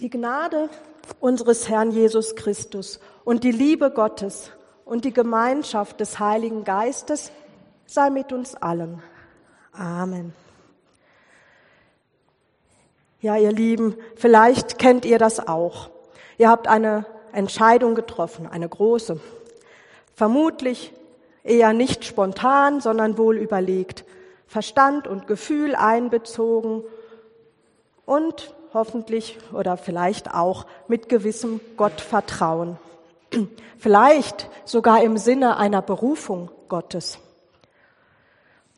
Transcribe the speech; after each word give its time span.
Die 0.00 0.10
Gnade 0.10 0.70
unseres 1.20 1.68
Herrn 1.68 1.92
Jesus 1.92 2.34
Christus 2.34 2.98
und 3.24 3.44
die 3.44 3.52
Liebe 3.52 3.92
Gottes 3.92 4.50
und 4.84 5.04
die 5.04 5.12
Gemeinschaft 5.12 6.00
des 6.00 6.18
Heiligen 6.18 6.64
Geistes 6.64 7.30
sei 7.86 8.10
mit 8.10 8.32
uns 8.32 8.56
allen. 8.56 9.00
Amen. 9.72 10.34
Ja, 13.20 13.36
ihr 13.36 13.52
Lieben, 13.52 13.94
vielleicht 14.16 14.80
kennt 14.80 15.04
ihr 15.04 15.18
das 15.18 15.46
auch. 15.46 15.90
Ihr 16.38 16.50
habt 16.50 16.66
eine 16.66 17.06
Entscheidung 17.32 17.94
getroffen, 17.94 18.48
eine 18.48 18.68
große. 18.68 19.20
Vermutlich 20.12 20.92
eher 21.44 21.72
nicht 21.72 22.04
spontan, 22.04 22.80
sondern 22.80 23.16
wohl 23.16 23.38
überlegt. 23.38 24.04
Verstand 24.48 25.06
und 25.06 25.28
Gefühl 25.28 25.76
einbezogen 25.76 26.82
und 28.04 28.54
hoffentlich 28.74 29.38
oder 29.52 29.76
vielleicht 29.76 30.34
auch 30.34 30.66
mit 30.88 31.08
gewissem 31.08 31.60
Gottvertrauen. 31.76 32.76
Vielleicht 33.78 34.50
sogar 34.64 35.02
im 35.02 35.16
Sinne 35.16 35.56
einer 35.56 35.82
Berufung 35.82 36.50
Gottes. 36.68 37.18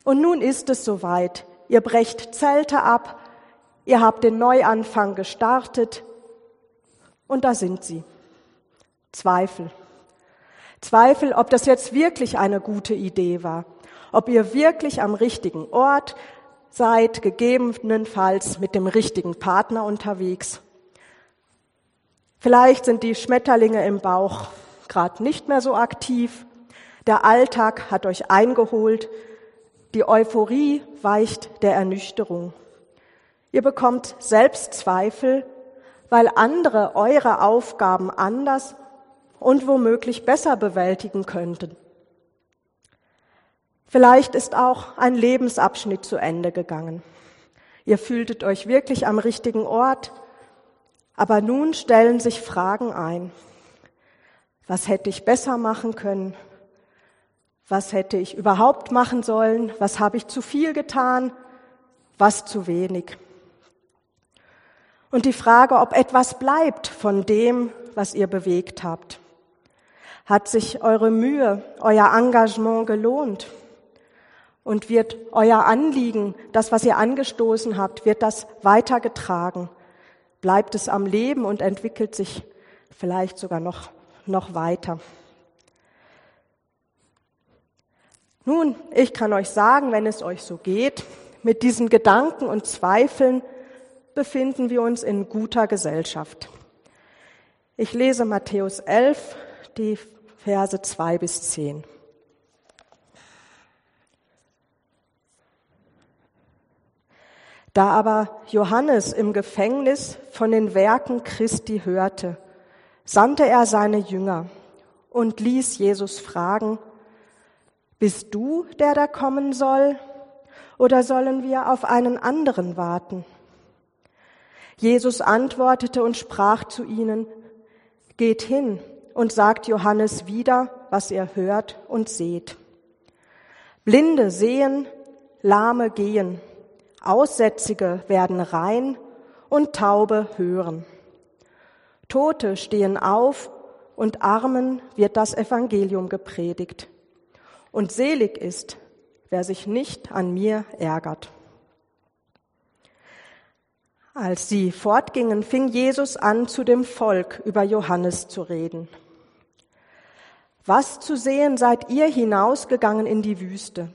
Und 0.03 0.21
nun 0.21 0.41
ist 0.41 0.69
es 0.69 0.85
soweit. 0.85 1.45
Ihr 1.69 1.81
brecht 1.81 2.33
Zelte 2.33 2.81
ab, 2.81 3.19
ihr 3.85 4.01
habt 4.01 4.23
den 4.23 4.37
Neuanfang 4.37 5.15
gestartet 5.15 6.03
und 7.27 7.43
da 7.43 7.55
sind 7.55 7.83
sie. 7.83 8.03
Zweifel. 9.11 9.69
Zweifel, 10.79 11.33
ob 11.33 11.49
das 11.49 11.65
jetzt 11.65 11.93
wirklich 11.93 12.37
eine 12.37 12.61
gute 12.61 12.93
Idee 12.93 13.43
war, 13.43 13.65
ob 14.11 14.29
ihr 14.29 14.53
wirklich 14.53 15.01
am 15.01 15.13
richtigen 15.13 15.67
Ort, 15.71 16.15
seid 16.69 17.21
gegebenenfalls 17.21 18.59
mit 18.59 18.75
dem 18.75 18.87
richtigen 18.87 19.35
Partner 19.35 19.83
unterwegs. 19.83 20.61
Vielleicht 22.39 22.85
sind 22.85 23.03
die 23.03 23.15
Schmetterlinge 23.15 23.85
im 23.85 23.99
Bauch 23.99 24.47
gerade 24.87 25.23
nicht 25.23 25.47
mehr 25.47 25.61
so 25.61 25.75
aktiv. 25.75 26.45
Der 27.05 27.25
Alltag 27.25 27.91
hat 27.91 28.05
euch 28.05 28.29
eingeholt. 28.29 29.09
Die 29.93 30.07
Euphorie 30.07 30.83
weicht 31.01 31.63
der 31.63 31.73
Ernüchterung. 31.73 32.53
Ihr 33.51 33.61
bekommt 33.61 34.15
Selbstzweifel, 34.19 35.45
weil 36.09 36.29
andere 36.35 36.95
eure 36.95 37.41
Aufgaben 37.41 38.11
anders 38.11 38.75
und 39.39 39.67
womöglich 39.67 40.25
besser 40.25 40.55
bewältigen 40.55 41.25
könnten. 41.25 41.75
Vielleicht 43.87 44.35
ist 44.35 44.55
auch 44.55 44.97
ein 44.97 45.15
Lebensabschnitt 45.15 46.03
zu 46.03 46.17
Ende 46.17 46.51
gegangen. 46.51 47.01
Ihr 47.85 47.97
fühltet 47.97 48.43
euch 48.43 48.67
wirklich 48.67 49.07
am 49.07 49.17
richtigen 49.17 49.65
Ort, 49.65 50.11
aber 51.15 51.39
nun 51.41 51.73
stellen 51.73 52.19
sich 52.19 52.41
Fragen 52.41 52.91
ein. 52.91 53.31
Was 54.67 54.89
hätte 54.89 55.09
ich 55.09 55.23
besser 55.23 55.57
machen 55.57 55.95
können? 55.95 56.35
Was 57.69 57.93
hätte 57.93 58.17
ich 58.17 58.37
überhaupt 58.37 58.91
machen 58.91 59.23
sollen? 59.23 59.71
Was 59.79 59.99
habe 59.99 60.17
ich 60.17 60.27
zu 60.27 60.41
viel 60.41 60.73
getan? 60.73 61.31
Was 62.17 62.45
zu 62.45 62.67
wenig? 62.67 63.17
Und 65.11 65.25
die 65.25 65.33
Frage, 65.33 65.75
ob 65.75 65.93
etwas 65.93 66.39
bleibt 66.39 66.87
von 66.87 67.25
dem, 67.25 67.71
was 67.95 68.13
ihr 68.13 68.27
bewegt 68.27 68.83
habt. 68.83 69.19
Hat 70.25 70.49
sich 70.49 70.83
eure 70.83 71.09
Mühe, 71.09 71.63
euer 71.79 72.13
Engagement 72.13 72.85
gelohnt? 72.85 73.47
Und 74.67 74.89
wird 74.89 75.15
euer 75.31 75.63
Anliegen, 75.63 76.35
das, 76.51 76.73
was 76.73 76.83
ihr 76.83 76.97
angestoßen 76.97 77.77
habt, 77.77 78.05
wird 78.05 78.21
das 78.21 78.47
weitergetragen? 78.63 79.69
Bleibt 80.41 80.75
es 80.75 80.89
am 80.89 81.05
Leben 81.05 81.45
und 81.45 81.61
entwickelt 81.61 82.15
sich 82.15 82.43
vielleicht 82.91 83.37
sogar 83.37 83.61
noch, 83.61 83.91
noch 84.25 84.55
weiter? 84.55 84.99
Nun, 88.43 88.75
ich 88.93 89.13
kann 89.13 89.31
euch 89.31 89.47
sagen, 89.47 89.93
wenn 89.93 90.05
es 90.05 90.21
euch 90.21 90.43
so 90.43 90.57
geht, 90.57 91.05
mit 91.43 91.63
diesen 91.63 91.87
Gedanken 91.87 92.47
und 92.47 92.65
Zweifeln 92.65 93.43
befinden 94.15 94.69
wir 94.69 94.81
uns 94.81 95.01
in 95.01 95.29
guter 95.29 95.67
Gesellschaft. 95.67 96.49
Ich 97.77 97.93
lese 97.93 98.25
Matthäus 98.25 98.79
11, 98.79 99.37
die 99.77 99.97
Verse 100.43 100.81
2 100.81 101.19
bis 101.19 101.51
10. 101.51 101.85
Da 107.77 107.89
aber 107.89 108.39
Johannes 108.47 109.13
im 109.13 109.33
Gefängnis 109.33 110.17
von 110.31 110.49
den 110.49 110.73
Werken 110.73 111.23
Christi 111.23 111.83
hörte, 111.85 112.35
sandte 113.05 113.45
er 113.45 113.67
seine 113.67 113.99
Jünger 113.99 114.47
und 115.11 115.39
ließ 115.39 115.77
Jesus 115.77 116.19
fragen, 116.19 116.79
bist 117.99 118.33
du 118.33 118.65
der 118.79 118.95
da 118.95 119.05
kommen 119.05 119.53
soll, 119.53 119.95
oder 120.79 121.03
sollen 121.03 121.43
wir 121.43 121.71
auf 121.71 121.85
einen 121.85 122.17
anderen 122.17 122.77
warten? 122.77 123.25
Jesus 124.77 125.21
antwortete 125.21 126.01
und 126.01 126.17
sprach 126.17 126.63
zu 126.63 126.83
ihnen, 126.83 127.27
geht 128.17 128.41
hin 128.41 128.79
und 129.13 129.31
sagt 129.31 129.67
Johannes 129.67 130.25
wieder, 130.25 130.71
was 130.89 131.11
ihr 131.11 131.29
hört 131.35 131.77
und 131.87 132.09
seht. 132.09 132.57
Blinde 133.85 134.31
sehen, 134.31 134.87
Lahme 135.43 135.91
gehen, 135.91 136.41
Aussätzige 137.07 138.03
werden 138.07 138.39
rein 138.39 138.97
und 139.49 139.73
Taube 139.73 140.27
hören. 140.37 140.85
Tote 142.07 142.57
stehen 142.57 142.97
auf 142.97 143.49
und 143.95 144.21
Armen 144.21 144.81
wird 144.95 145.17
das 145.17 145.33
Evangelium 145.33 146.09
gepredigt. 146.09 146.87
Und 147.71 147.91
selig 147.91 148.37
ist, 148.37 148.77
wer 149.29 149.43
sich 149.43 149.67
nicht 149.67 150.11
an 150.11 150.33
mir 150.33 150.65
ärgert. 150.79 151.31
Als 154.13 154.49
sie 154.49 154.71
fortgingen, 154.71 155.43
fing 155.43 155.67
Jesus 155.67 156.17
an, 156.17 156.47
zu 156.47 156.63
dem 156.63 156.83
Volk 156.83 157.41
über 157.45 157.63
Johannes 157.63 158.27
zu 158.27 158.41
reden. 158.41 158.87
Was 160.65 160.99
zu 160.99 161.15
sehen 161.15 161.55
seid 161.57 161.89
ihr 161.89 162.07
hinausgegangen 162.07 163.05
in 163.05 163.21
die 163.21 163.39
Wüste? 163.39 163.89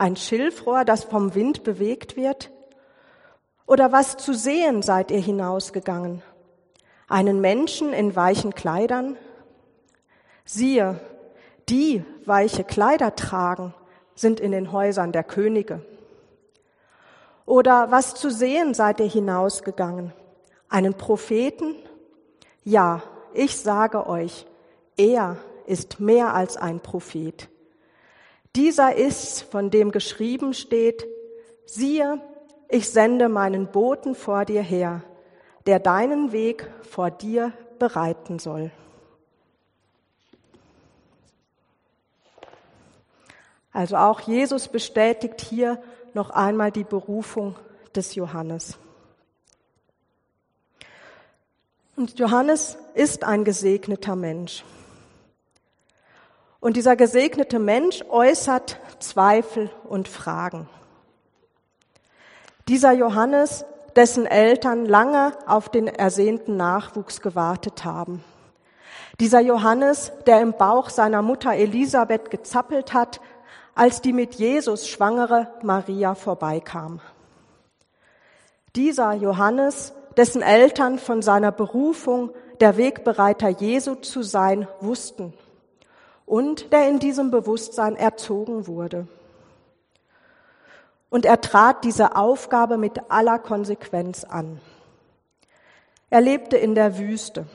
Ein 0.00 0.16
Schilfrohr, 0.16 0.86
das 0.86 1.04
vom 1.04 1.34
Wind 1.34 1.62
bewegt 1.62 2.16
wird? 2.16 2.50
Oder 3.66 3.92
was 3.92 4.16
zu 4.16 4.32
sehen 4.32 4.80
seid 4.80 5.10
ihr 5.10 5.20
hinausgegangen? 5.20 6.22
Einen 7.06 7.42
Menschen 7.42 7.92
in 7.92 8.16
weichen 8.16 8.54
Kleidern? 8.54 9.18
Siehe, 10.46 10.98
die 11.68 12.02
weiche 12.24 12.64
Kleider 12.64 13.14
tragen, 13.14 13.74
sind 14.14 14.40
in 14.40 14.52
den 14.52 14.72
Häusern 14.72 15.12
der 15.12 15.22
Könige. 15.22 15.84
Oder 17.44 17.90
was 17.90 18.14
zu 18.14 18.30
sehen 18.30 18.72
seid 18.72 19.00
ihr 19.00 19.06
hinausgegangen? 19.06 20.14
Einen 20.70 20.94
Propheten? 20.94 21.74
Ja, 22.64 23.02
ich 23.34 23.58
sage 23.58 24.06
euch, 24.06 24.46
er 24.96 25.36
ist 25.66 26.00
mehr 26.00 26.32
als 26.32 26.56
ein 26.56 26.80
Prophet. 26.80 27.50
Dieser 28.56 28.96
ist, 28.96 29.42
von 29.42 29.70
dem 29.70 29.92
geschrieben 29.92 30.54
steht, 30.54 31.06
siehe, 31.66 32.20
ich 32.68 32.90
sende 32.90 33.28
meinen 33.28 33.70
Boten 33.70 34.14
vor 34.14 34.44
dir 34.44 34.62
her, 34.62 35.02
der 35.66 35.78
deinen 35.78 36.32
Weg 36.32 36.68
vor 36.82 37.10
dir 37.10 37.52
bereiten 37.78 38.38
soll. 38.38 38.70
Also 43.72 43.96
auch 43.96 44.20
Jesus 44.20 44.68
bestätigt 44.68 45.40
hier 45.40 45.80
noch 46.12 46.30
einmal 46.30 46.72
die 46.72 46.84
Berufung 46.84 47.56
des 47.94 48.14
Johannes. 48.14 48.78
Und 51.96 52.18
Johannes 52.18 52.78
ist 52.94 53.24
ein 53.24 53.44
gesegneter 53.44 54.16
Mensch. 54.16 54.64
Und 56.60 56.76
dieser 56.76 56.94
gesegnete 56.94 57.58
Mensch 57.58 58.04
äußert 58.10 58.78
Zweifel 58.98 59.70
und 59.84 60.08
Fragen. 60.08 60.68
Dieser 62.68 62.92
Johannes, 62.92 63.64
dessen 63.96 64.26
Eltern 64.26 64.84
lange 64.84 65.32
auf 65.46 65.70
den 65.70 65.88
ersehnten 65.88 66.56
Nachwuchs 66.58 67.22
gewartet 67.22 67.84
haben. 67.84 68.22
Dieser 69.18 69.40
Johannes, 69.40 70.12
der 70.26 70.40
im 70.42 70.52
Bauch 70.52 70.90
seiner 70.90 71.22
Mutter 71.22 71.54
Elisabeth 71.54 72.30
gezappelt 72.30 72.92
hat, 72.92 73.20
als 73.74 74.02
die 74.02 74.12
mit 74.12 74.34
Jesus 74.34 74.86
schwangere 74.86 75.48
Maria 75.62 76.14
vorbeikam. 76.14 77.00
Dieser 78.76 79.14
Johannes, 79.14 79.94
dessen 80.16 80.42
Eltern 80.42 80.98
von 80.98 81.22
seiner 81.22 81.52
Berufung, 81.52 82.30
der 82.60 82.76
Wegbereiter 82.76 83.48
Jesu 83.48 83.94
zu 83.94 84.22
sein, 84.22 84.68
wussten 84.80 85.32
und 86.30 86.72
der 86.72 86.88
in 86.88 87.00
diesem 87.00 87.32
Bewusstsein 87.32 87.96
erzogen 87.96 88.68
wurde. 88.68 89.08
Und 91.08 91.26
er 91.26 91.40
trat 91.40 91.82
diese 91.82 92.14
Aufgabe 92.14 92.78
mit 92.78 93.10
aller 93.10 93.40
Konsequenz 93.40 94.22
an. 94.22 94.60
Er 96.08 96.20
lebte 96.20 96.56
in 96.56 96.76
der 96.76 96.98
Wüste, 96.98 97.46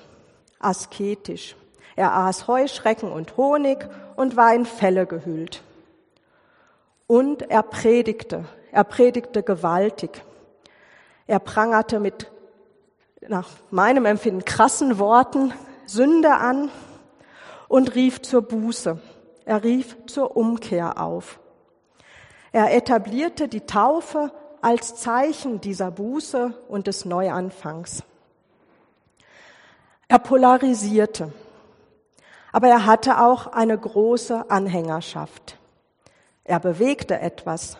asketisch. 0.59 1.55
Er 1.95 2.17
aß 2.17 2.49
Heuschrecken 2.49 3.13
und 3.13 3.37
Honig 3.37 3.87
und 4.17 4.35
war 4.35 4.53
in 4.53 4.65
Felle 4.65 5.05
gehüllt. 5.05 5.63
Und 7.07 7.49
er 7.49 7.63
predigte, 7.63 8.43
er 8.73 8.83
predigte 8.83 9.41
gewaltig. 9.41 10.21
Er 11.27 11.39
prangerte 11.39 12.01
mit, 12.01 12.29
nach 13.25 13.47
meinem 13.71 14.05
Empfinden, 14.05 14.43
krassen 14.43 14.99
Worten 14.99 15.53
Sünde 15.85 16.33
an 16.33 16.69
und 17.75 17.93
rief 17.93 18.21
zur 18.21 18.41
Buße. 18.41 19.01
Er 19.43 19.63
rief 19.65 19.97
zur 20.05 20.37
Umkehr 20.37 20.97
auf. 20.97 21.41
Er 22.53 22.73
etablierte 22.73 23.49
die 23.49 23.65
Taufe 23.65 24.31
als 24.61 24.95
Zeichen 24.95 25.59
dieser 25.59 25.91
Buße 25.91 26.53
und 26.69 26.87
des 26.87 27.03
Neuanfangs. 27.03 28.03
Er 30.07 30.19
polarisierte, 30.19 31.33
aber 32.53 32.69
er 32.69 32.85
hatte 32.85 33.19
auch 33.19 33.47
eine 33.47 33.77
große 33.77 34.49
Anhängerschaft. 34.49 35.57
Er 36.45 36.61
bewegte 36.61 37.19
etwas. 37.19 37.77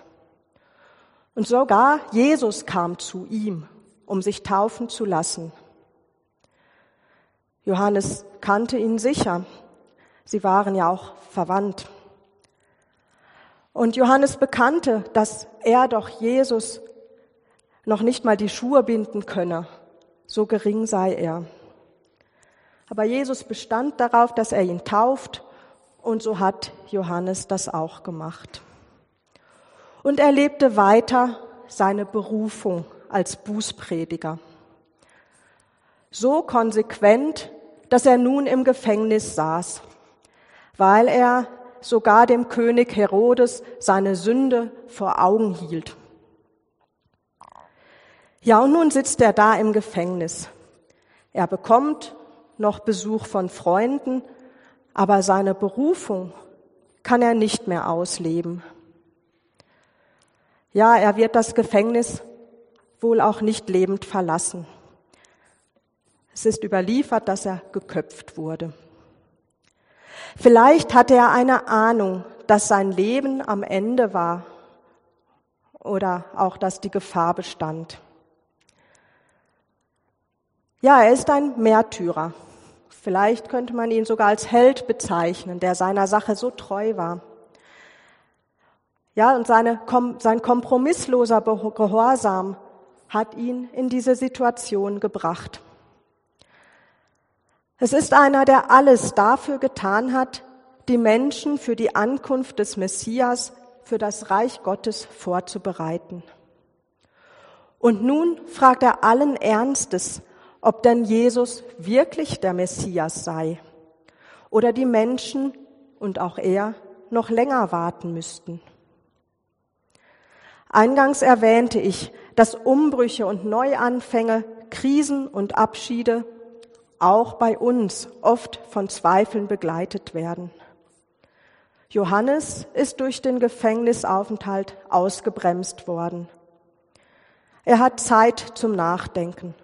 Und 1.36 1.48
sogar 1.48 2.01
Jesus 2.12 2.65
kam 2.65 3.00
zu 3.00 3.27
ihm, 3.30 3.65
um 4.06 4.21
sich 4.21 4.44
taufen 4.44 4.89
zu 4.89 5.06
lassen. 5.06 5.53
Johannes 7.63 8.25
kannte 8.41 8.77
ihn 8.77 9.00
sicher. 9.00 9.45
Sie 10.25 10.44
waren 10.44 10.75
ja 10.75 10.89
auch 10.89 11.13
verwandt. 11.31 11.88
Und 13.74 13.95
Johannes 13.95 14.38
bekannte, 14.38 15.04
dass 15.13 15.48
er 15.62 15.88
doch 15.88 16.10
Jesus 16.10 16.81
noch 17.86 18.01
nicht 18.01 18.25
mal 18.25 18.36
die 18.36 18.50
Schuhe 18.50 18.81
binden 18.83 19.25
könne, 19.25 19.68
so 20.25 20.45
gering 20.45 20.88
sei 20.88 21.13
er. 21.13 21.45
Aber 22.89 23.04
Jesus 23.04 23.44
bestand 23.44 24.00
darauf, 24.00 24.33
dass 24.33 24.51
er 24.51 24.63
ihn 24.63 24.83
tauft, 24.83 25.44
und 26.01 26.22
so 26.22 26.38
hat 26.39 26.72
Johannes 26.89 27.48
das 27.48 27.68
auch 27.68 28.04
gemacht. 28.04 28.62
Und 30.04 30.19
er 30.19 30.31
lebte 30.31 30.77
weiter 30.77 31.39
seine 31.68 32.06
Berufung 32.06 32.86
als 33.10 33.36
Bußprediger. 33.38 34.38
So 36.12 36.44
konsequent, 36.44 37.51
dass 37.89 38.06
er 38.06 38.18
nun 38.18 38.45
im 38.45 38.63
Gefängnis 38.63 39.33
saß, 39.36 39.81
weil 40.77 41.07
er 41.07 41.48
sogar 41.81 42.25
dem 42.25 42.50
König 42.50 42.95
Herodes 42.95 43.63
seine 43.80 44.16
Sünde 44.16 44.72
vor 44.88 45.22
Augen 45.22 45.54
hielt. 45.54 45.95
Ja, 48.42 48.60
und 48.60 48.74
nun 48.74 48.92
sitzt 48.92 49.22
er 49.22 49.33
da 49.33 49.56
im 49.56 49.74
Gefängnis. 49.74 50.50
Er 51.33 51.48
bekommt 51.48 52.16
noch 52.57 52.80
Besuch 52.80 53.25
von 53.25 53.50
Freunden, 53.50 54.24
aber 54.94 55.24
seine 55.24 55.54
Berufung 55.54 56.31
kann 57.04 57.22
er 57.22 57.33
nicht 57.33 57.68
mehr 57.68 57.89
ausleben. 57.89 58.63
Ja, 60.74 60.95
er 60.95 61.18
wird 61.18 61.36
das 61.36 61.56
Gefängnis 61.56 62.22
wohl 63.00 63.22
auch 63.22 63.42
nicht 63.42 63.69
lebend 63.69 64.06
verlassen. 64.06 64.66
Es 66.33 66.45
ist 66.45 66.63
überliefert, 66.63 67.27
dass 67.27 67.45
er 67.45 67.62
geköpft 67.72 68.38
wurde. 68.38 68.74
Vielleicht 70.35 70.94
hatte 70.94 71.15
er 71.15 71.31
eine 71.31 71.67
Ahnung, 71.67 72.23
dass 72.47 72.67
sein 72.67 72.91
Leben 72.91 73.47
am 73.47 73.63
Ende 73.63 74.13
war 74.13 74.45
oder 75.79 76.25
auch, 76.35 76.57
dass 76.57 76.81
die 76.81 76.91
Gefahr 76.91 77.33
bestand. 77.33 78.00
Ja, 80.81 81.01
er 81.01 81.13
ist 81.13 81.29
ein 81.29 81.59
Märtyrer. 81.62 82.33
Vielleicht 82.89 83.50
könnte 83.50 83.75
man 83.75 83.91
ihn 83.91 84.06
sogar 84.06 84.27
als 84.27 84.51
Held 84.51 84.88
bezeichnen, 84.88 85.59
der 85.59 85.75
seiner 85.75 86.07
Sache 86.07 86.35
so 86.35 86.51
treu 86.51 86.97
war. 86.97 87.21
Ja, 89.15 89.35
und 89.35 89.47
seine, 89.47 89.79
sein 90.19 90.41
kompromissloser 90.41 91.41
Gehorsam 91.41 92.57
hat 93.09 93.35
ihn 93.35 93.69
in 93.73 93.89
diese 93.89 94.15
Situation 94.15 95.00
gebracht. 95.00 95.62
Es 97.77 97.92
ist 97.92 98.13
einer, 98.13 98.45
der 98.45 98.72
alles 98.72 99.13
dafür 99.16 99.57
getan 99.57 100.13
hat, 100.13 100.44
die 100.88 100.98
Menschen 100.98 101.57
für 101.57 101.75
die 101.75 101.95
Ankunft 101.95 102.60
des 102.60 102.77
Messias, 102.77 103.54
für 103.83 103.98
das 103.98 104.30
Reich 104.30 104.63
Gottes 104.63 105.06
vorzubereiten. 105.06 106.24
Und 107.80 108.04
nun 108.04 108.39
fragt 108.48 108.81
er 108.81 109.04
allen 109.04 109.36
Ernstes, 109.36 110.22
ob 110.62 110.83
denn 110.83 111.04
Jesus 111.04 111.63
wirklich 111.77 112.39
der 112.39 112.54
Messias 112.54 113.25
sei 113.25 113.60
oder 114.50 114.74
die 114.74 114.86
Menschen 114.86 115.54
und 116.00 116.19
auch 116.19 116.38
er 116.38 116.75
noch 117.10 117.30
länger 117.30 117.72
warten 117.72 118.13
müssten. 118.13 118.62
Eingangs 120.69 121.22
erwähnte 121.22 121.80
ich, 121.80 122.12
dass 122.36 122.56
Umbrüche 122.56 123.27
und 123.27 123.45
Neuanfänge, 123.45 124.45
Krisen 124.69 125.27
und 125.27 125.57
Abschiede 125.57 126.25
auch 127.00 127.33
bei 127.33 127.57
uns 127.57 128.07
oft 128.21 128.59
von 128.69 128.89
Zweifeln 128.89 129.47
begleitet 129.47 130.13
werden. 130.13 130.51
Johannes 131.89 132.68
ist 132.74 133.00
durch 133.00 133.21
den 133.21 133.39
Gefängnisaufenthalt 133.39 134.75
ausgebremst 134.89 135.88
worden. 135.88 136.27
Er 137.63 137.80
hat 137.80 138.00
Zeit 138.00 138.39
zum 138.56 138.75
Nachdenken, 138.75 139.56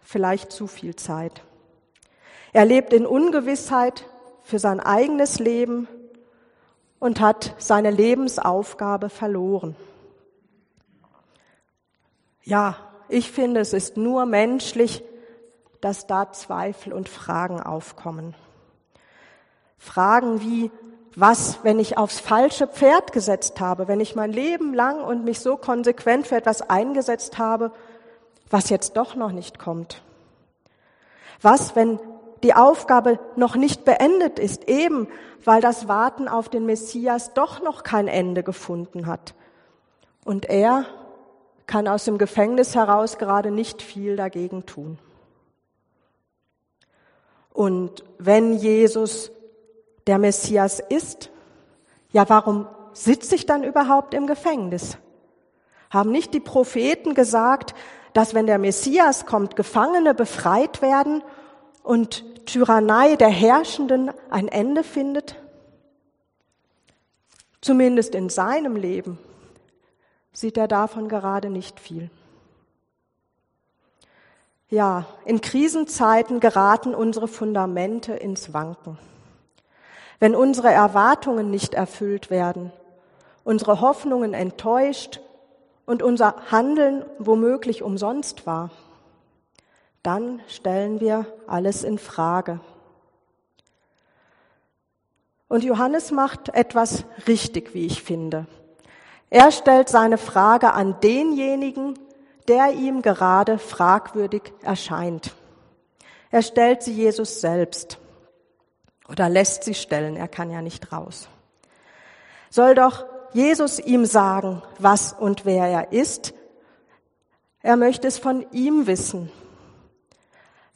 vielleicht 0.00 0.52
zu 0.52 0.66
viel 0.66 0.96
Zeit. 0.96 1.42
Er 2.52 2.64
lebt 2.64 2.92
in 2.92 3.06
Ungewissheit 3.06 4.06
für 4.42 4.58
sein 4.58 4.80
eigenes 4.80 5.38
Leben 5.38 5.86
und 6.98 7.20
hat 7.20 7.54
seine 7.58 7.90
Lebensaufgabe 7.90 9.08
verloren. 9.08 9.76
Ja, 12.42 12.76
ich 13.08 13.30
finde, 13.30 13.60
es 13.60 13.72
ist 13.72 13.96
nur 13.96 14.26
menschlich, 14.26 15.02
dass 15.80 16.06
da 16.06 16.32
Zweifel 16.32 16.92
und 16.92 17.08
Fragen 17.08 17.60
aufkommen. 17.60 18.34
Fragen 19.78 20.40
wie, 20.40 20.70
was, 21.14 21.60
wenn 21.62 21.78
ich 21.78 21.96
aufs 21.98 22.20
falsche 22.20 22.66
Pferd 22.66 23.12
gesetzt 23.12 23.60
habe, 23.60 23.88
wenn 23.88 24.00
ich 24.00 24.14
mein 24.14 24.32
Leben 24.32 24.74
lang 24.74 25.02
und 25.02 25.24
mich 25.24 25.40
so 25.40 25.56
konsequent 25.56 26.26
für 26.26 26.36
etwas 26.36 26.62
eingesetzt 26.62 27.38
habe, 27.38 27.72
was 28.50 28.70
jetzt 28.70 28.96
doch 28.96 29.14
noch 29.14 29.32
nicht 29.32 29.58
kommt? 29.58 30.02
Was, 31.42 31.76
wenn 31.76 32.00
die 32.42 32.54
Aufgabe 32.54 33.18
noch 33.36 33.56
nicht 33.56 33.84
beendet 33.84 34.38
ist, 34.38 34.68
eben 34.68 35.08
weil 35.44 35.60
das 35.60 35.88
Warten 35.88 36.28
auf 36.28 36.48
den 36.48 36.66
Messias 36.66 37.32
doch 37.34 37.62
noch 37.62 37.82
kein 37.82 38.08
Ende 38.08 38.42
gefunden 38.42 39.06
hat? 39.06 39.34
Und 40.24 40.46
er 40.46 40.84
kann 41.66 41.88
aus 41.88 42.04
dem 42.04 42.18
Gefängnis 42.18 42.74
heraus 42.74 43.18
gerade 43.18 43.50
nicht 43.50 43.82
viel 43.82 44.16
dagegen 44.16 44.66
tun. 44.66 44.98
Und 47.58 48.04
wenn 48.18 48.52
Jesus 48.54 49.32
der 50.06 50.18
Messias 50.18 50.78
ist, 50.78 51.28
ja, 52.12 52.28
warum 52.28 52.68
sitze 52.92 53.34
ich 53.34 53.46
dann 53.46 53.64
überhaupt 53.64 54.14
im 54.14 54.28
Gefängnis? 54.28 54.96
Haben 55.90 56.12
nicht 56.12 56.32
die 56.34 56.38
Propheten 56.38 57.14
gesagt, 57.14 57.74
dass 58.12 58.32
wenn 58.32 58.46
der 58.46 58.58
Messias 58.58 59.26
kommt, 59.26 59.56
Gefangene 59.56 60.14
befreit 60.14 60.82
werden 60.82 61.24
und 61.82 62.46
Tyrannei 62.46 63.16
der 63.16 63.28
Herrschenden 63.28 64.12
ein 64.30 64.46
Ende 64.46 64.84
findet? 64.84 65.34
Zumindest 67.60 68.14
in 68.14 68.28
seinem 68.28 68.76
Leben 68.76 69.18
sieht 70.32 70.56
er 70.56 70.68
davon 70.68 71.08
gerade 71.08 71.50
nicht 71.50 71.80
viel. 71.80 72.08
Ja, 74.70 75.06
in 75.24 75.40
Krisenzeiten 75.40 76.40
geraten 76.40 76.94
unsere 76.94 77.26
Fundamente 77.26 78.12
ins 78.12 78.52
Wanken. 78.52 78.98
Wenn 80.20 80.34
unsere 80.34 80.70
Erwartungen 80.70 81.50
nicht 81.50 81.72
erfüllt 81.72 82.28
werden, 82.28 82.70
unsere 83.44 83.80
Hoffnungen 83.80 84.34
enttäuscht 84.34 85.20
und 85.86 86.02
unser 86.02 86.34
Handeln 86.50 87.04
womöglich 87.18 87.82
umsonst 87.82 88.46
war, 88.46 88.70
dann 90.02 90.40
stellen 90.48 91.00
wir 91.00 91.24
alles 91.46 91.82
in 91.82 91.98
Frage. 91.98 92.60
Und 95.48 95.64
Johannes 95.64 96.10
macht 96.10 96.50
etwas 96.50 97.04
richtig, 97.26 97.72
wie 97.72 97.86
ich 97.86 98.02
finde. 98.02 98.46
Er 99.30 99.50
stellt 99.50 99.88
seine 99.88 100.18
Frage 100.18 100.74
an 100.74 101.00
denjenigen, 101.02 101.98
der 102.48 102.72
ihm 102.72 103.02
gerade 103.02 103.58
fragwürdig 103.58 104.52
erscheint. 104.62 105.34
Er 106.30 106.42
stellt 106.42 106.82
sie 106.82 106.92
Jesus 106.92 107.40
selbst 107.40 107.98
oder 109.08 109.28
lässt 109.28 109.64
sie 109.64 109.74
stellen, 109.74 110.16
er 110.16 110.28
kann 110.28 110.50
ja 110.50 110.62
nicht 110.62 110.92
raus. 110.92 111.28
Soll 112.50 112.74
doch 112.74 113.04
Jesus 113.32 113.78
ihm 113.78 114.06
sagen, 114.06 114.62
was 114.78 115.12
und 115.12 115.44
wer 115.44 115.66
er 115.66 115.92
ist? 115.92 116.34
Er 117.62 117.76
möchte 117.76 118.08
es 118.08 118.18
von 118.18 118.46
ihm 118.52 118.86
wissen. 118.86 119.30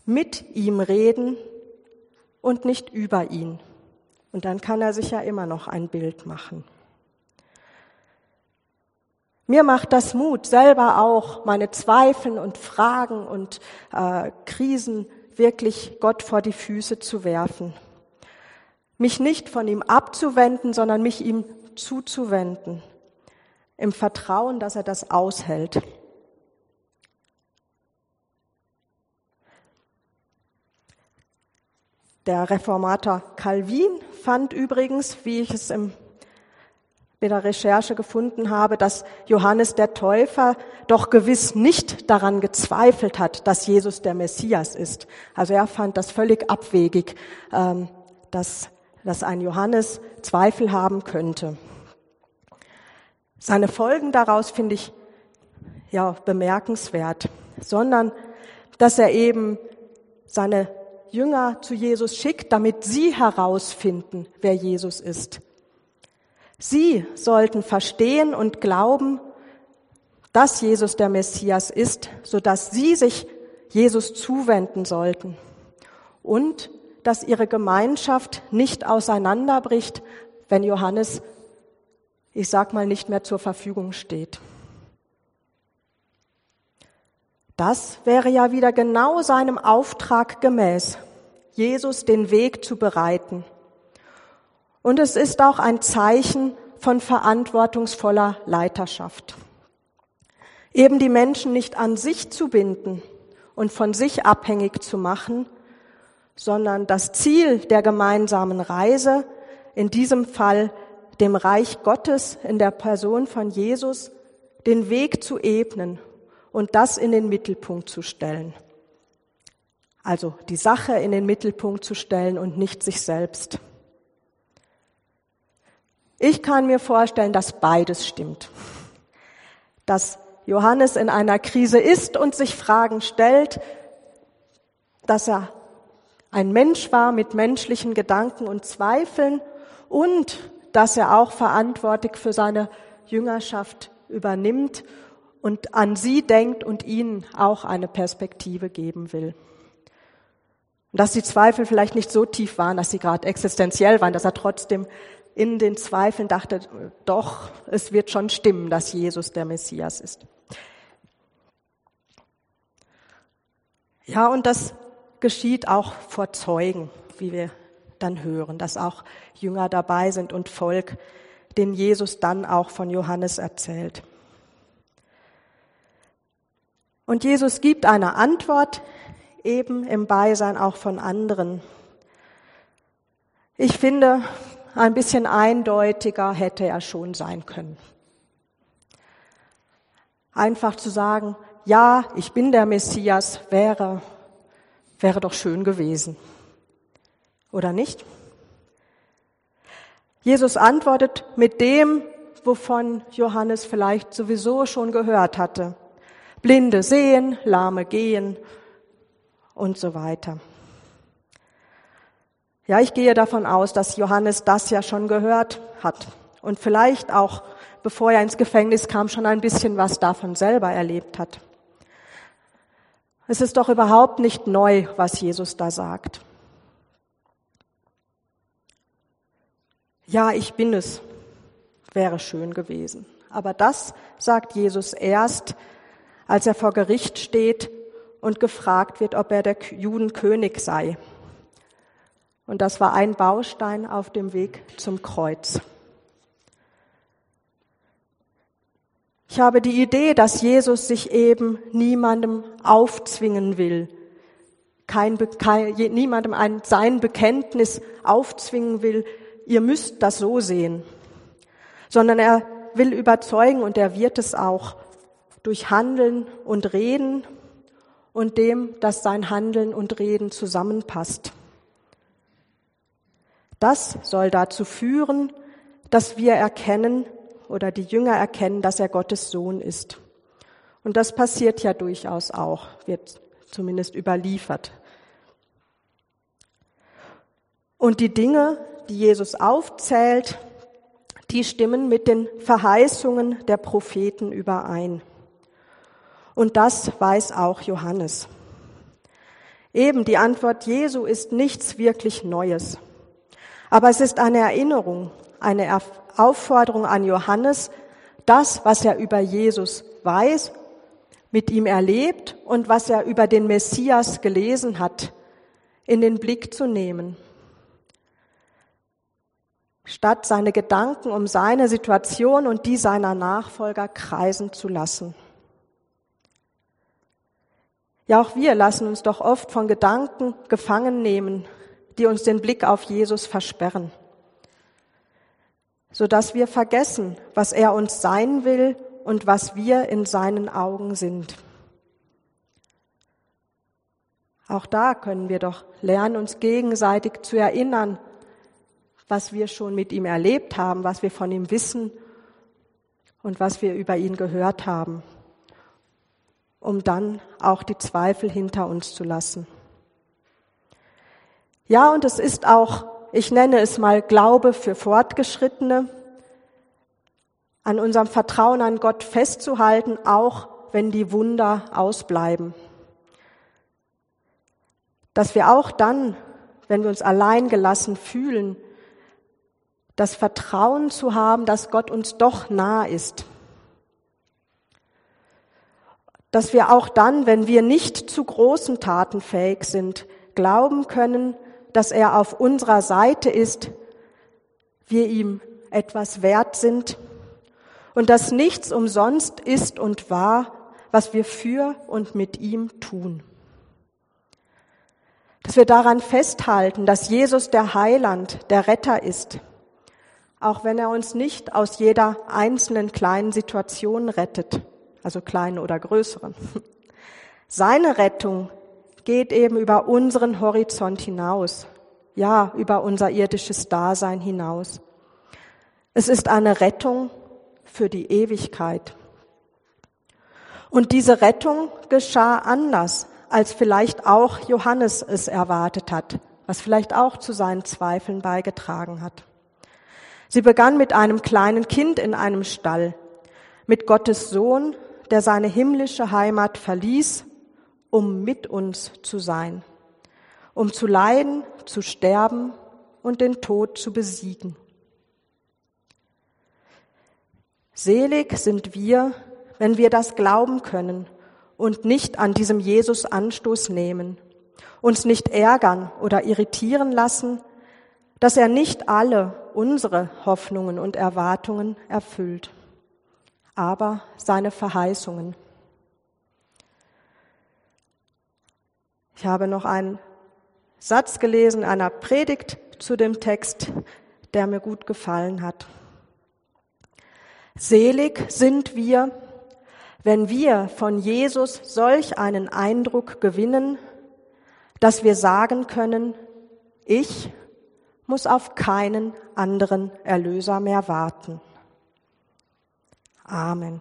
mit 0.05 0.45
ihm 0.55 0.81
reden 0.81 1.37
und 2.41 2.65
nicht 2.65 2.91
über 2.91 3.31
ihn. 3.31 3.61
Und 4.33 4.45
dann 4.45 4.61
kann 4.61 4.81
er 4.81 4.93
sich 4.93 5.11
ja 5.11 5.21
immer 5.21 5.47
noch 5.47 5.69
ein 5.69 5.89
Bild 5.89 6.27
machen. 6.27 6.65
Mir 9.47 9.65
macht 9.65 9.93
das 9.93 10.15
Mut, 10.15 10.47
selber 10.47 11.01
auch 11.01 11.45
meine 11.45 11.71
Zweifel 11.71 12.39
und 12.39 12.57
Fragen 12.59 13.27
und 13.27 13.61
äh, 13.93 14.31
Krisen 14.45 15.07
wirklich 15.37 15.99
Gott 16.01 16.23
vor 16.23 16.43
die 16.43 16.53
Füße 16.53 16.99
zu 16.99 17.25
werfen. 17.25 17.75
Mich 18.99 19.19
nicht 19.19 19.49
von 19.49 19.67
ihm 19.67 19.83
abzuwenden, 19.83 20.73
sondern 20.73 21.03
mich 21.03 21.25
ihm 21.25 21.45
zuzuwenden. 21.75 22.83
Im 23.77 23.93
Vertrauen, 23.93 24.61
dass 24.61 24.77
er 24.77 24.85
das 24.85 25.11
aushält. 25.11 25.83
Der 32.27 32.49
Reformator 32.49 33.21
Calvin 33.35 33.99
fand 34.23 34.53
übrigens, 34.53 35.25
wie 35.25 35.41
ich 35.41 35.53
es 35.53 35.71
im 35.71 35.93
bei 37.23 37.29
der 37.29 37.45
Recherche 37.45 37.95
gefunden 37.95 38.51
habe, 38.51 38.77
dass 38.77 39.05
Johannes 39.27 39.77
der 39.77 39.95
Täufer 39.95 40.57
doch 40.89 41.09
gewiss 41.09 41.55
nicht 41.55 42.11
daran 42.11 42.41
gezweifelt 42.41 43.21
hat, 43.21 43.47
dass 43.47 43.69
Jesus 43.69 44.03
der 44.03 44.15
Messias 44.15 44.75
ist. 44.75 45.07
Also 45.33 45.55
er 45.55 45.69
fand 45.69 45.97
das 45.97 46.11
völlig 46.11 46.51
abwegig, 46.51 47.15
ähm, 47.53 47.89
dass, 48.33 48.71
dass 49.05 49.23
ein 49.23 49.41
Johannes 49.41 50.01
Zweifel 50.23 50.73
haben 50.73 51.05
könnte. 51.05 51.57
Seine 53.39 53.69
Folgen 53.69 54.11
daraus 54.11 54.51
finde 54.51 54.75
ich 54.75 54.93
ja 55.93 56.17
bemerkenswert, 56.25 57.29
sondern 57.61 58.11
dass 58.79 58.99
er 58.99 59.13
eben 59.13 59.59
seine 60.27 60.67
Jünger 61.11 61.59
zu 61.63 61.75
Jesus 61.75 62.17
schickt, 62.17 62.53
damit 62.53 62.83
sie 62.83 63.15
herausfinden, 63.15 64.27
wer 64.41 64.55
Jesus 64.55 65.01
ist. 65.01 65.41
Sie 66.65 67.05
sollten 67.17 67.65
verstehen 67.65 68.37
und 68.37 68.61
glauben, 68.61 69.21
dass 70.33 70.61
Jesus 70.61 70.95
der 70.95 71.09
Messias 71.09 71.71
ist, 71.71 72.09
so 72.23 72.39
dass 72.39 72.71
sie 72.71 72.95
sich 72.95 73.27
Jesus 73.71 74.15
zuwenden 74.15 74.85
sollten 74.85 75.37
und 76.23 76.71
dass 77.03 77.25
ihre 77.25 77.49
Gemeinschaft 77.49 78.43
nicht 78.53 78.87
auseinanderbricht, 78.87 80.05
wenn 80.49 80.63
Johannes, 80.63 81.21
ich 82.33 82.49
sag 82.49 82.73
mal, 82.73 82.87
nicht 82.87 83.09
mehr 83.09 83.25
zur 83.25 83.41
Verfügung 83.41 83.91
steht. 83.91 84.39
Das 87.57 87.99
wäre 88.05 88.29
ja 88.29 88.53
wieder 88.53 88.71
genau 88.71 89.21
seinem 89.23 89.59
Auftrag 89.59 90.41
gemäß, 90.41 90.97
Jesus 91.55 92.05
den 92.05 92.31
Weg 92.31 92.65
zu 92.65 92.77
bereiten 92.77 93.45
und 94.83 94.99
es 94.99 95.17
ist 95.17 95.41
auch 95.41 95.59
ein 95.59 95.81
Zeichen 95.81 96.57
von 96.79 97.01
verantwortungsvoller 97.01 98.39
Leiterschaft. 98.47 99.37
Eben 100.75 100.99
die 100.99 101.09
Menschen 101.09 101.53
nicht 101.53 101.79
an 101.79 101.97
sich 101.97 102.31
zu 102.31 102.49
binden 102.49 103.03
und 103.55 103.71
von 103.71 103.95
sich 103.95 104.27
abhängig 104.27 104.83
zu 104.83 104.99
machen, 104.99 105.47
sondern 106.35 106.87
das 106.87 107.13
Ziel 107.13 107.59
der 107.59 107.83
gemeinsamen 107.83 108.61
Reise, 108.61 109.25
in 109.75 109.91
diesem 109.91 110.25
Fall 110.25 110.73
dem 111.21 111.37
Reich 111.37 111.83
Gottes 111.83 112.39
in 112.43 112.59
der 112.59 112.71
Person 112.71 113.27
von 113.27 113.51
Jesus, 113.51 114.11
den 114.67 114.91
Weg 114.91 115.23
zu 115.23 115.39
ebnen 115.39 115.99
und 116.51 116.75
das 116.75 116.99
in 116.99 117.13
den 117.13 117.29
Mittelpunkt 117.29 117.89
zu 117.89 118.03
stellen. 118.03 118.55
Also 120.03 120.35
die 120.49 120.57
Sache 120.57 120.95
in 120.95 121.13
den 121.13 121.27
Mittelpunkt 121.27 121.85
zu 121.85 121.95
stellen 121.95 122.39
und 122.39 122.59
nicht 122.59 122.83
sich 122.83 123.03
selbst. 123.03 123.61
Ich 126.25 126.41
kann 126.41 126.69
mir 126.69 126.79
vorstellen, 126.79 127.33
dass 127.33 127.59
beides 127.59 128.07
stimmt. 128.07 128.49
Dass 129.87 130.21
Johannes 130.47 130.95
in 130.95 131.09
einer 131.09 131.41
Krise 131.41 131.81
ist 131.81 132.17
und 132.17 132.37
sich 132.37 132.55
Fragen 132.55 133.01
stellt, 133.01 133.61
dass 135.05 135.27
er 135.27 135.49
ein 136.31 136.53
Mensch 136.53 136.93
war 136.93 137.11
mit 137.11 137.35
menschlichen 137.35 137.93
Gedanken 137.93 138.47
und 138.47 138.65
Zweifeln 138.65 139.41
und 139.89 140.39
dass 140.71 140.97
er 140.97 141.19
auch 141.19 141.33
verantwortlich 141.33 142.17
für 142.17 142.33
seine 142.33 142.71
Jüngerschaft 143.07 143.91
übernimmt 144.09 144.85
und 145.41 145.75
an 145.75 145.97
sie 145.97 146.23
denkt 146.23 146.63
und 146.63 146.85
ihnen 146.85 147.27
auch 147.37 147.65
eine 147.65 147.89
Perspektive 147.89 148.71
geben 148.71 149.13
will. 149.13 149.35
Und 150.93 151.01
dass 151.01 151.15
die 151.15 151.25
Zweifel 151.25 151.67
vielleicht 151.67 151.97
nicht 151.97 152.13
so 152.13 152.25
tief 152.25 152.59
waren, 152.59 152.77
dass 152.77 152.93
sie 152.93 153.01
gerade 153.01 153.27
existenziell 153.27 154.01
waren, 154.01 154.13
dass 154.13 154.25
er 154.25 154.35
trotzdem 154.35 154.87
in 155.35 155.59
den 155.59 155.77
Zweifeln 155.77 156.29
dachte, 156.29 156.61
doch, 157.05 157.51
es 157.67 157.93
wird 157.93 158.11
schon 158.11 158.29
stimmen, 158.29 158.71
dass 158.71 158.93
Jesus 158.93 159.33
der 159.33 159.45
Messias 159.45 160.01
ist. 160.01 160.27
Ja, 164.05 164.29
und 164.29 164.47
das 164.47 164.75
geschieht 165.21 165.69
auch 165.69 165.93
vor 166.09 166.33
Zeugen, 166.33 166.91
wie 167.19 167.33
wir 167.33 167.51
dann 167.99 168.23
hören, 168.23 168.59
dass 168.59 168.77
auch 168.77 169.05
Jünger 169.35 169.69
dabei 169.69 170.11
sind 170.11 170.33
und 170.33 170.49
Volk, 170.49 170.99
den 171.57 171.73
Jesus 171.73 172.21
dann 172.21 172.45
auch 172.45 172.71
von 172.71 172.91
Johannes 172.91 173.39
erzählt. 173.39 174.03
Und 177.07 177.25
Jesus 177.25 177.61
gibt 177.61 177.87
eine 177.87 178.15
Antwort 178.15 178.83
eben 179.45 179.85
im 179.85 180.07
Beisein 180.07 180.57
auch 180.57 180.77
von 180.77 180.99
anderen. 180.99 181.61
Ich 183.57 183.79
finde, 183.79 184.23
ein 184.75 184.95
bisschen 184.95 185.27
eindeutiger 185.27 186.33
hätte 186.33 186.65
er 186.65 186.81
schon 186.81 187.15
sein 187.15 187.47
können. 187.47 187.77
Einfach 190.35 190.77
zu 190.77 190.89
sagen, 190.89 191.37
ja, 191.65 192.05
ich 192.17 192.33
bin 192.33 192.53
der 192.53 192.67
Messias, 192.67 193.41
wäre, 193.51 194.01
wäre 194.99 195.21
doch 195.21 195.33
schön 195.33 195.63
gewesen. 195.65 196.17
Oder 197.51 197.73
nicht? 197.73 198.05
Jesus 200.23 200.57
antwortet 200.57 201.25
mit 201.37 201.61
dem, 201.61 202.03
wovon 202.45 203.03
Johannes 203.11 203.65
vielleicht 203.65 204.15
sowieso 204.15 204.67
schon 204.67 204.91
gehört 204.91 205.37
hatte. 205.39 205.75
Blinde 206.41 206.83
sehen, 206.83 207.39
Lahme 207.45 207.85
gehen 207.85 208.37
und 209.55 209.79
so 209.79 209.95
weiter. 209.95 210.39
Ja, 212.73 212.81
ich 212.81 212.95
gehe 212.95 213.13
davon 213.13 213.45
aus, 213.45 213.75
dass 213.75 213.99
Johannes 213.99 214.45
das 214.45 214.71
ja 214.71 214.81
schon 214.81 215.07
gehört 215.07 215.61
hat 215.83 216.07
und 216.41 216.59
vielleicht 216.59 217.13
auch, 217.13 217.43
bevor 217.83 218.13
er 218.13 218.23
ins 218.23 218.39
Gefängnis 218.39 218.89
kam, 218.89 219.11
schon 219.11 219.27
ein 219.27 219.43
bisschen 219.43 219.77
was 219.77 220.01
davon 220.01 220.37
selber 220.37 220.73
erlebt 220.73 221.19
hat. 221.19 221.41
Es 223.29 223.43
ist 223.43 223.59
doch 223.59 223.69
überhaupt 223.69 224.21
nicht 224.21 224.47
neu, 224.47 224.87
was 224.97 225.21
Jesus 225.21 225.59
da 225.59 225.71
sagt. 225.71 226.23
Ja, 230.07 230.31
ich 230.31 230.55
bin 230.55 230.73
es, 230.73 231.03
wäre 231.93 232.19
schön 232.19 232.55
gewesen. 232.55 233.05
Aber 233.29 233.53
das 233.53 233.93
sagt 234.17 234.55
Jesus 234.55 234.95
erst, 234.95 235.57
als 236.27 236.47
er 236.47 236.55
vor 236.55 236.73
Gericht 236.73 237.19
steht 237.19 237.71
und 238.23 238.41
gefragt 238.41 239.01
wird, 239.01 239.15
ob 239.15 239.31
er 239.31 239.43
der 239.43 239.59
Judenkönig 239.77 240.59
sei. 240.65 240.97
Und 242.47 242.61
das 242.61 242.81
war 242.81 242.93
ein 242.93 243.15
Baustein 243.15 243.87
auf 243.87 244.11
dem 244.11 244.33
Weg 244.33 244.63
zum 244.77 245.03
Kreuz. 245.03 245.61
Ich 249.29 249.41
habe 249.41 249.63
die 249.63 249.81
Idee, 249.81 250.13
dass 250.13 250.43
Jesus 250.43 250.89
sich 250.89 251.11
eben 251.11 251.59
niemandem 251.73 252.45
aufzwingen 252.63 253.57
will, 253.57 253.89
kein, 254.87 255.17
kein, 255.39 255.73
niemandem 255.73 256.35
ein, 256.35 256.61
sein 256.65 257.01
Bekenntnis 257.01 257.81
aufzwingen 258.03 258.83
will, 258.83 259.07
ihr 259.47 259.63
müsst 259.63 260.03
das 260.03 260.19
so 260.19 260.41
sehen, 260.41 260.83
sondern 261.89 262.19
er 262.19 262.43
will 262.75 262.93
überzeugen 262.93 263.63
und 263.63 263.79
er 263.79 263.95
wird 263.95 264.19
es 264.19 264.35
auch 264.35 264.77
durch 265.43 265.71
Handeln 265.71 266.27
und 266.45 266.75
Reden 266.75 267.25
und 268.13 268.37
dem, 268.37 268.79
dass 268.81 269.03
sein 269.03 269.31
Handeln 269.31 269.73
und 269.73 269.99
Reden 269.99 270.31
zusammenpasst. 270.31 271.33
Das 273.63 273.97
soll 274.03 274.33
dazu 274.33 274.65
führen, 274.65 275.33
dass 275.89 276.17
wir 276.17 276.33
erkennen 276.33 277.07
oder 277.49 277.71
die 277.71 277.85
Jünger 277.85 278.17
erkennen, 278.17 278.61
dass 278.61 278.81
er 278.81 278.89
Gottes 278.89 279.31
Sohn 279.31 279.61
ist. 279.61 280.01
Und 280.83 280.97
das 280.97 281.15
passiert 281.15 281.63
ja 281.63 281.73
durchaus 281.73 282.33
auch, 282.33 282.67
wird 282.87 283.21
zumindest 283.53 283.95
überliefert. 283.95 284.73
Und 287.79 288.01
die 288.01 288.13
Dinge, 288.13 288.59
die 288.89 288.99
Jesus 288.99 289.37
aufzählt, 289.37 290.39
die 291.31 291.45
stimmen 291.45 291.89
mit 291.89 292.09
den 292.09 292.29
Verheißungen 292.41 293.47
der 293.47 293.59
Propheten 293.59 294.33
überein. 294.33 295.03
Und 296.35 296.57
das 296.57 296.91
weiß 296.99 297.31
auch 297.31 297.61
Johannes. 297.61 298.27
Eben, 299.73 300.05
die 300.05 300.17
Antwort 300.17 300.67
Jesu 300.67 301.05
ist 301.05 301.31
nichts 301.31 301.79
wirklich 301.79 302.25
Neues. 302.25 302.79
Aber 303.73 303.89
es 303.89 304.03
ist 304.03 304.19
eine 304.19 304.37
Erinnerung, 304.37 305.11
eine 305.41 305.79
Aufforderung 306.19 306.85
an 306.85 307.05
Johannes, 307.05 307.71
das, 308.27 308.67
was 308.67 308.85
er 308.85 308.99
über 308.99 309.19
Jesus 309.19 309.83
weiß, 310.03 310.53
mit 311.31 311.51
ihm 311.51 311.65
erlebt 311.65 312.37
und 312.45 312.69
was 312.69 312.91
er 312.91 313.05
über 313.05 313.27
den 313.27 313.47
Messias 313.47 314.21
gelesen 314.21 314.79
hat, 314.79 315.15
in 315.87 316.03
den 316.03 316.19
Blick 316.19 316.53
zu 316.53 316.67
nehmen. 316.67 317.17
Statt 319.87 320.27
seine 320.27 320.53
Gedanken 320.53 321.11
um 321.11 321.27
seine 321.27 321.67
Situation 321.67 322.47
und 322.47 322.67
die 322.67 322.77
seiner 322.77 323.15
Nachfolger 323.15 323.89
kreisen 323.89 324.53
zu 324.53 324.69
lassen. 324.69 325.15
Ja, 328.07 328.21
auch 328.21 328.37
wir 328.37 328.55
lassen 328.55 328.87
uns 328.87 329.03
doch 329.03 329.23
oft 329.23 329.51
von 329.51 329.67
Gedanken 329.67 330.35
gefangen 330.51 331.01
nehmen, 331.01 331.47
die 331.99 332.07
uns 332.07 332.23
den 332.23 332.41
Blick 332.41 332.65
auf 332.65 332.83
Jesus 332.85 333.27
versperren, 333.27 333.91
sodass 335.93 336.35
wir 336.35 336.47
vergessen, 336.47 337.17
was 337.35 337.53
er 337.53 337.75
uns 337.75 338.01
sein 338.01 338.45
will 338.45 338.77
und 339.05 339.27
was 339.27 339.55
wir 339.57 339.89
in 339.89 340.07
seinen 340.07 340.49
Augen 340.49 340.95
sind. 340.95 341.37
Auch 344.49 344.67
da 344.67 344.95
können 344.95 345.29
wir 345.29 345.39
doch 345.39 345.65
lernen, 345.81 346.17
uns 346.17 346.41
gegenseitig 346.41 347.23
zu 347.23 347.39
erinnern, 347.39 347.99
was 349.09 349.33
wir 349.33 349.47
schon 349.47 349.75
mit 349.75 349.93
ihm 349.93 350.05
erlebt 350.05 350.57
haben, 350.57 350.85
was 350.85 351.03
wir 351.03 351.11
von 351.11 351.31
ihm 351.33 351.51
wissen 351.51 351.91
und 353.23 353.41
was 353.41 353.63
wir 353.63 353.75
über 353.75 353.97
ihn 353.97 354.17
gehört 354.17 354.67
haben, 354.67 355.03
um 356.61 356.83
dann 356.83 357.21
auch 357.41 357.63
die 357.63 357.79
Zweifel 357.79 358.31
hinter 358.31 358.67
uns 358.67 358.95
zu 358.95 359.05
lassen. 359.05 359.47
Ja, 361.69 361.93
und 361.93 362.05
es 362.05 362.19
ist 362.19 362.47
auch, 362.47 362.87
ich 363.13 363.31
nenne 363.31 363.61
es 363.61 363.79
mal 363.79 364.03
Glaube 364.03 364.53
für 364.53 364.75
Fortgeschrittene, 364.75 365.89
an 367.65 367.79
unserem 367.79 368.07
Vertrauen 368.07 368.61
an 368.61 368.79
Gott 368.79 369.05
festzuhalten, 369.05 369.99
auch 370.05 370.49
wenn 370.73 370.91
die 370.91 371.13
Wunder 371.13 371.65
ausbleiben. 371.73 372.55
Dass 375.15 375.35
wir 375.35 375.51
auch 375.53 375.71
dann, 375.71 376.17
wenn 376.69 376.83
wir 376.83 376.89
uns 376.89 377.03
allein 377.03 377.49
gelassen 377.49 377.97
fühlen, 377.97 378.57
das 379.95 380.15
Vertrauen 380.15 380.91
zu 380.91 381.15
haben, 381.15 381.45
dass 381.45 381.71
Gott 381.71 381.91
uns 381.91 382.17
doch 382.17 382.51
nah 382.51 382.85
ist. 382.85 383.27
Dass 386.31 386.55
wir 386.55 386.73
auch 386.73 386.89
dann, 386.89 387.27
wenn 387.27 387.47
wir 387.47 387.63
nicht 387.63 388.11
zu 388.11 388.25
großen 388.25 388.81
Taten 388.81 389.21
fähig 389.21 389.65
sind, 389.65 390.07
glauben 390.35 390.87
können, 390.87 391.37
dass 391.73 391.91
er 391.91 392.19
auf 392.19 392.39
unserer 392.41 392.83
Seite 392.83 393.31
ist, 393.31 393.71
wir 394.87 395.07
ihm 395.07 395.41
etwas 395.71 396.23
wert 396.23 396.57
sind 396.57 396.99
und 397.95 398.11
dass 398.11 398.33
nichts 398.33 398.73
umsonst 398.73 399.41
ist 399.41 399.79
und 399.79 400.11
war, 400.11 400.53
was 400.91 401.15
wir 401.15 401.25
für 401.25 401.75
und 401.87 402.15
mit 402.15 402.39
ihm 402.39 402.81
tun. 402.81 403.23
Dass 405.43 405.57
wir 405.57 405.65
daran 405.65 406.01
festhalten, 406.01 406.87
dass 406.87 407.09
Jesus 407.09 407.51
der 407.51 407.75
Heiland, 407.75 408.39
der 408.51 408.69
Retter 408.69 409.03
ist, 409.03 409.41
auch 410.39 410.65
wenn 410.65 410.79
er 410.79 410.91
uns 410.91 411.15
nicht 411.15 411.55
aus 411.55 411.79
jeder 411.79 412.17
einzelnen 412.29 412.93
kleinen 412.93 413.33
Situation 413.33 414.09
rettet, 414.09 414.61
also 415.03 415.21
kleinen 415.21 415.59
oder 415.59 415.79
größeren. 415.79 416.35
Seine 417.49 417.99
Rettung 417.99 418.51
geht 419.05 419.33
eben 419.33 419.57
über 419.57 419.89
unseren 419.89 420.41
Horizont 420.41 421.01
hinaus, 421.01 421.67
ja, 422.15 422.53
über 422.57 422.83
unser 422.83 423.11
irdisches 423.11 423.69
Dasein 423.69 424.21
hinaus. 424.21 424.81
Es 425.95 426.09
ist 426.09 426.29
eine 426.29 426.61
Rettung, 426.61 427.11
für 427.73 427.89
die 427.89 428.07
Ewigkeit. 428.13 428.95
Und 430.71 430.93
diese 430.93 431.23
Rettung 431.23 431.71
geschah 431.89 432.39
anders, 432.39 433.07
als 433.29 433.53
vielleicht 433.53 434.07
auch 434.07 434.49
Johannes 434.49 435.03
es 435.03 435.27
erwartet 435.27 435.91
hat, 435.91 436.19
was 436.47 436.61
vielleicht 436.61 436.95
auch 436.95 437.17
zu 437.17 437.33
seinen 437.33 437.65
Zweifeln 437.65 438.21
beigetragen 438.21 439.01
hat. 439.01 439.25
Sie 440.29 440.43
begann 440.43 440.77
mit 440.77 440.93
einem 440.93 441.23
kleinen 441.23 441.67
Kind 441.67 441.99
in 441.99 442.15
einem 442.15 442.45
Stall, 442.45 442.95
mit 443.67 443.87
Gottes 443.87 444.31
Sohn, 444.31 444.77
der 445.11 445.23
seine 445.23 445.47
himmlische 445.47 446.11
Heimat 446.11 446.59
verließ, 446.59 447.25
um 447.93 448.25
mit 448.25 448.47
uns 448.47 448.91
zu 449.03 449.19
sein, 449.19 449.63
um 450.55 450.73
zu 450.73 450.87
leiden, 450.87 451.45
zu 451.67 451.83
sterben 451.83 452.55
und 453.03 453.21
den 453.21 453.43
Tod 453.43 453.77
zu 453.77 453.93
besiegen. 453.93 454.57
Selig 457.75 458.39
sind 458.39 458.75
wir, 458.75 459.13
wenn 459.59 459.77
wir 459.77 459.91
das 459.91 460.15
glauben 460.15 460.63
können 460.63 461.07
und 461.59 461.85
nicht 461.85 462.19
an 462.19 462.33
diesem 462.33 462.61
Jesus 462.61 463.05
Anstoß 463.05 463.69
nehmen, 463.69 464.17
uns 464.81 465.05
nicht 465.05 465.29
ärgern 465.29 465.93
oder 466.01 466.25
irritieren 466.25 466.93
lassen, 466.93 467.43
dass 468.21 468.39
er 468.39 468.49
nicht 468.49 468.89
alle 468.89 469.51
unsere 469.53 470.09
Hoffnungen 470.25 470.79
und 470.79 470.97
Erwartungen 470.97 471.77
erfüllt, 471.91 472.51
aber 473.55 474.03
seine 474.17 474.51
Verheißungen. 474.51 475.37
Ich 479.17 479.27
habe 479.27 479.47
noch 479.47 479.65
einen 479.65 479.99
Satz 480.79 481.19
gelesen 481.19 481.65
einer 481.65 481.91
Predigt 481.91 482.59
zu 482.79 482.97
dem 482.97 483.21
Text, 483.21 483.73
der 484.35 484.47
mir 484.47 484.61
gut 484.61 484.87
gefallen 484.87 485.43
hat. 485.43 485.67
Selig 487.55 488.25
sind 488.31 488.75
wir, 488.75 489.11
wenn 490.03 490.29
wir 490.29 490.69
von 490.69 490.99
Jesus 490.99 491.61
solch 491.63 492.19
einen 492.19 492.49
Eindruck 492.49 493.21
gewinnen, 493.21 493.79
dass 494.81 495.05
wir 495.05 495.15
sagen 495.15 495.67
können, 495.67 496.15
ich 496.85 497.31
muss 498.07 498.27
auf 498.27 498.55
keinen 498.57 499.15
anderen 499.37 499.93
Erlöser 500.03 500.59
mehr 500.59 500.89
warten. 500.89 501.41
Amen. 503.25 503.81